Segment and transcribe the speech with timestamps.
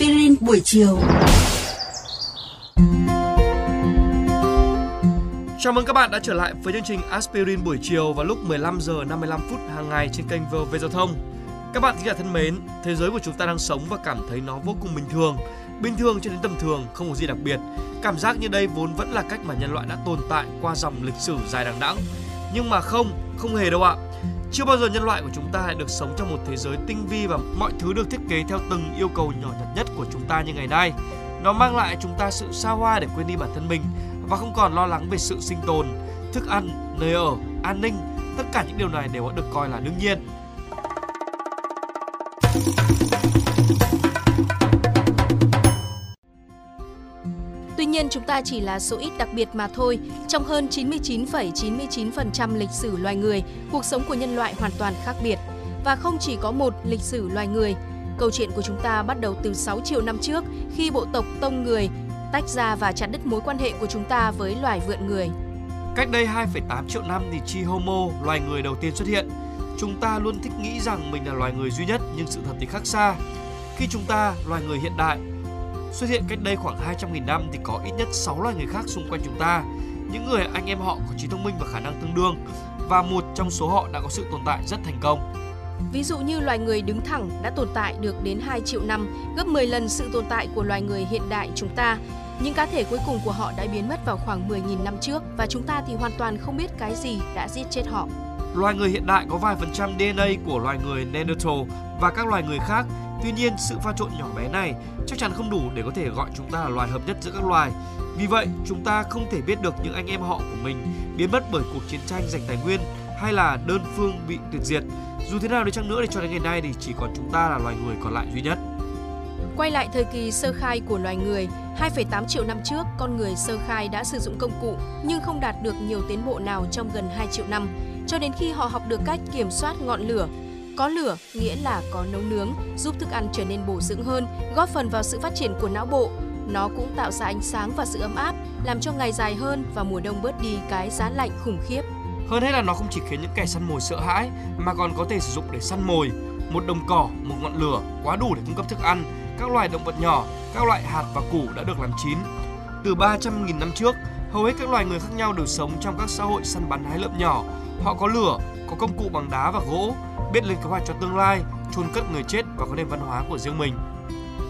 [0.00, 0.98] Aspirin buổi chiều.
[5.58, 8.38] Chào mừng các bạn đã trở lại với chương trình Aspirin buổi chiều vào lúc
[8.46, 11.14] 15 giờ 55 phút hàng ngày trên kênh VOV Giao thông.
[11.74, 14.18] Các bạn thính giả thân mến, thế giới của chúng ta đang sống và cảm
[14.28, 15.36] thấy nó vô cùng bình thường.
[15.80, 17.60] Bình thường cho đến tầm thường, không có gì đặc biệt.
[18.02, 20.74] Cảm giác như đây vốn vẫn là cách mà nhân loại đã tồn tại qua
[20.74, 21.96] dòng lịch sử dài đằng đẵng.
[22.54, 23.96] Nhưng mà không, không hề đâu ạ.
[24.52, 26.76] Chưa bao giờ nhân loại của chúng ta lại được sống trong một thế giới
[26.86, 29.86] tinh vi và mọi thứ được thiết kế theo từng yêu cầu nhỏ nhặt nhất
[29.96, 30.92] của chúng ta như ngày nay.
[31.42, 33.82] Nó mang lại chúng ta sự xa hoa để quên đi bản thân mình
[34.28, 35.86] và không còn lo lắng về sự sinh tồn,
[36.32, 37.94] thức ăn, nơi ở, an ninh.
[38.36, 40.26] Tất cả những điều này đều đã được coi là đương nhiên.
[47.80, 49.98] Tuy nhiên chúng ta chỉ là số ít đặc biệt mà thôi.
[50.28, 55.16] Trong hơn 99,99% lịch sử loài người, cuộc sống của nhân loại hoàn toàn khác
[55.22, 55.38] biệt.
[55.84, 57.74] Và không chỉ có một lịch sử loài người.
[58.18, 60.44] Câu chuyện của chúng ta bắt đầu từ 6 triệu năm trước
[60.76, 61.88] khi bộ tộc Tông người
[62.32, 65.28] tách ra và chặt đứt mối quan hệ của chúng ta với loài vượn người.
[65.96, 69.28] Cách đây 2,8 triệu năm thì chi Homo, loài người đầu tiên xuất hiện.
[69.78, 72.54] Chúng ta luôn thích nghĩ rằng mình là loài người duy nhất nhưng sự thật
[72.60, 73.14] thì khác xa.
[73.76, 75.18] Khi chúng ta, loài người hiện đại,
[75.92, 78.84] xuất hiện cách đây khoảng 200.000 năm thì có ít nhất 6 loài người khác
[78.86, 79.64] xung quanh chúng ta.
[80.12, 82.36] Những người anh em họ có trí thông minh và khả năng tương đương
[82.88, 85.34] và một trong số họ đã có sự tồn tại rất thành công.
[85.92, 89.34] Ví dụ như loài người đứng thẳng đã tồn tại được đến 2 triệu năm,
[89.36, 91.98] gấp 10 lần sự tồn tại của loài người hiện đại chúng ta.
[92.42, 95.22] Những cá thể cuối cùng của họ đã biến mất vào khoảng 10.000 năm trước
[95.36, 98.08] và chúng ta thì hoàn toàn không biết cái gì đã giết chết họ.
[98.54, 101.60] Loài người hiện đại có vài phần trăm DNA của loài người Neanderthal
[102.00, 102.86] và các loài người khác.
[103.22, 104.74] Tuy nhiên, sự pha trộn nhỏ bé này
[105.06, 107.30] chắc chắn không đủ để có thể gọi chúng ta là loài hợp nhất giữa
[107.34, 107.70] các loài.
[108.16, 111.30] Vì vậy, chúng ta không thể biết được những anh em họ của mình biến
[111.32, 112.80] mất bởi cuộc chiến tranh giành tài nguyên
[113.20, 114.82] hay là đơn phương bị tuyệt diệt.
[115.30, 117.30] Dù thế nào đi chăng nữa thì cho đến ngày nay thì chỉ còn chúng
[117.32, 118.58] ta là loài người còn lại duy nhất.
[119.56, 121.48] Quay lại thời kỳ sơ khai của loài người,
[121.78, 125.40] 2,8 triệu năm trước, con người sơ khai đã sử dụng công cụ nhưng không
[125.40, 127.68] đạt được nhiều tiến bộ nào trong gần 2 triệu năm,
[128.06, 130.28] cho đến khi họ học được cách kiểm soát ngọn lửa.
[130.80, 134.26] Có lửa nghĩa là có nấu nướng, giúp thức ăn trở nên bổ dưỡng hơn,
[134.56, 136.10] góp phần vào sự phát triển của não bộ.
[136.46, 139.64] Nó cũng tạo ra ánh sáng và sự ấm áp, làm cho ngày dài hơn
[139.74, 141.82] và mùa đông bớt đi cái giá lạnh khủng khiếp.
[142.28, 144.92] Hơn hết là nó không chỉ khiến những kẻ săn mồi sợ hãi mà còn
[144.96, 146.10] có thể sử dụng để săn mồi.
[146.50, 149.04] Một đồng cỏ, một ngọn lửa quá đủ để cung cấp thức ăn,
[149.38, 150.24] các loài động vật nhỏ,
[150.54, 152.18] các loại hạt và củ đã được làm chín.
[152.84, 153.96] Từ 300.000 năm trước,
[154.32, 156.84] hầu hết các loài người khác nhau đều sống trong các xã hội săn bắn
[156.84, 157.44] hái lượm nhỏ.
[157.82, 158.38] Họ có lửa,
[158.70, 159.94] có công cụ bằng đá và gỗ,
[160.32, 161.40] biết lên kế hoạch cho tương lai,
[161.76, 163.74] chôn cất người chết và có nền văn hóa của riêng mình.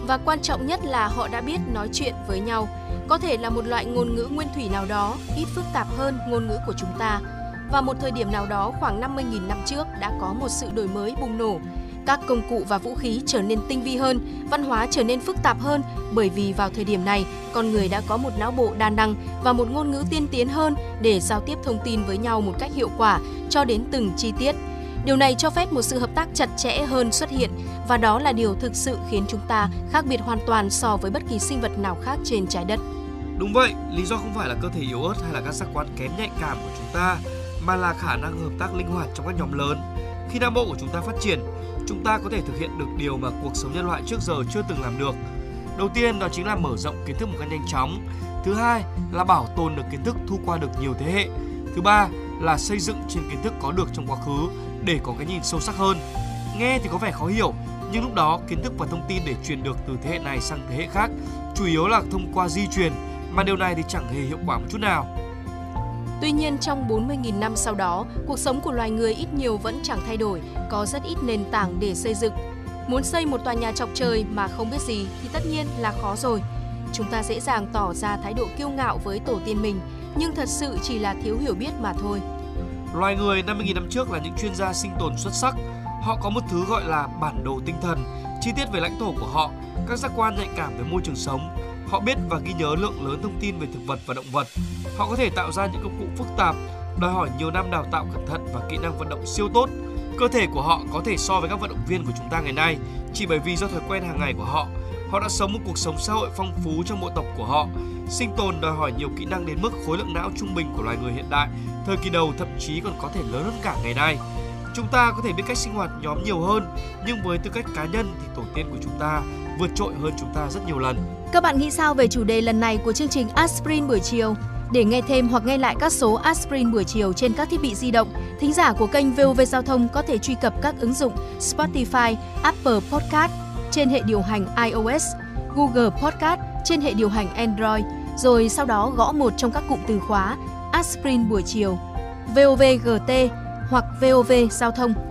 [0.07, 2.67] Và quan trọng nhất là họ đã biết nói chuyện với nhau,
[3.07, 6.19] có thể là một loại ngôn ngữ nguyên thủy nào đó, ít phức tạp hơn
[6.29, 7.19] ngôn ngữ của chúng ta.
[7.71, 10.87] Và một thời điểm nào đó khoảng 50.000 năm trước đã có một sự đổi
[10.87, 11.59] mới bùng nổ.
[12.05, 15.19] Các công cụ và vũ khí trở nên tinh vi hơn, văn hóa trở nên
[15.19, 15.81] phức tạp hơn
[16.11, 19.15] bởi vì vào thời điểm này, con người đã có một não bộ đa năng
[19.43, 22.53] và một ngôn ngữ tiên tiến hơn để giao tiếp thông tin với nhau một
[22.59, 23.19] cách hiệu quả
[23.49, 24.55] cho đến từng chi tiết.
[25.05, 27.51] Điều này cho phép một sự hợp tác chặt chẽ hơn xuất hiện
[27.87, 31.11] và đó là điều thực sự khiến chúng ta khác biệt hoàn toàn so với
[31.11, 32.79] bất kỳ sinh vật nào khác trên trái đất.
[33.37, 35.67] Đúng vậy, lý do không phải là cơ thể yếu ớt hay là các giác
[35.73, 37.17] quan kém nhạy cảm của chúng ta
[37.65, 39.77] mà là khả năng hợp tác linh hoạt trong các nhóm lớn.
[40.31, 41.39] Khi não bộ của chúng ta phát triển,
[41.87, 44.33] chúng ta có thể thực hiện được điều mà cuộc sống nhân loại trước giờ
[44.53, 45.15] chưa từng làm được.
[45.77, 48.07] Đầu tiên đó chính là mở rộng kiến thức một cách nhanh chóng.
[48.45, 51.27] Thứ hai là bảo tồn được kiến thức thu qua được nhiều thế hệ.
[51.75, 52.07] Thứ ba
[52.41, 54.49] là xây dựng trên kiến thức có được trong quá khứ
[54.83, 55.97] để có cái nhìn sâu sắc hơn.
[56.57, 57.53] Nghe thì có vẻ khó hiểu,
[57.91, 60.41] nhưng lúc đó kiến thức và thông tin để truyền được từ thế hệ này
[60.41, 61.11] sang thế hệ khác
[61.55, 62.93] chủ yếu là thông qua di truyền
[63.31, 65.17] mà điều này thì chẳng hề hiệu quả một chút nào.
[66.21, 69.79] Tuy nhiên trong 40.000 năm sau đó, cuộc sống của loài người ít nhiều vẫn
[69.83, 72.33] chẳng thay đổi, có rất ít nền tảng để xây dựng.
[72.87, 75.93] Muốn xây một tòa nhà chọc trời mà không biết gì thì tất nhiên là
[76.01, 76.41] khó rồi.
[76.93, 79.79] Chúng ta dễ dàng tỏ ra thái độ kiêu ngạo với tổ tiên mình,
[80.15, 82.21] nhưng thật sự chỉ là thiếu hiểu biết mà thôi.
[82.95, 85.55] Loài người 50.000 năm trước là những chuyên gia sinh tồn xuất sắc.
[86.01, 88.03] Họ có một thứ gọi là bản đồ tinh thần,
[88.41, 89.51] chi tiết về lãnh thổ của họ,
[89.87, 91.57] các giác quan nhạy cảm về môi trường sống.
[91.89, 94.47] Họ biết và ghi nhớ lượng lớn thông tin về thực vật và động vật.
[94.97, 96.55] Họ có thể tạo ra những công cụ phức tạp,
[96.99, 99.69] đòi hỏi nhiều năm đào tạo cẩn thận và kỹ năng vận động siêu tốt.
[100.19, 102.41] Cơ thể của họ có thể so với các vận động viên của chúng ta
[102.41, 102.77] ngày nay
[103.13, 104.67] chỉ bởi vì do thói quen hàng ngày của họ.
[105.11, 107.67] Họ đã sống một cuộc sống xã hội phong phú trong bộ tộc của họ.
[108.09, 110.83] Sinh tồn đòi hỏi nhiều kỹ năng đến mức khối lượng não trung bình của
[110.83, 111.47] loài người hiện đại,
[111.85, 114.17] thời kỳ đầu thậm chí còn có thể lớn hơn cả ngày nay.
[114.75, 117.65] Chúng ta có thể biết cách sinh hoạt nhóm nhiều hơn, nhưng với tư cách
[117.75, 119.21] cá nhân thì tổ tiên của chúng ta
[119.59, 120.97] vượt trội hơn chúng ta rất nhiều lần.
[121.33, 124.35] Các bạn nghĩ sao về chủ đề lần này của chương trình Aspirin buổi chiều?
[124.71, 127.75] Để nghe thêm hoặc nghe lại các số Aspirin buổi chiều trên các thiết bị
[127.75, 130.93] di động, thính giả của kênh VOV Giao thông có thể truy cập các ứng
[130.93, 133.31] dụng Spotify, Apple Podcast
[133.71, 135.03] trên hệ điều hành iOS,
[135.55, 137.85] Google Podcast trên hệ điều hành Android,
[138.17, 140.37] rồi sau đó gõ một trong các cụm từ khóa
[140.71, 141.77] Aspirin buổi chiều,
[142.35, 143.11] VOVGT
[143.69, 145.10] hoặc VOV giao thông.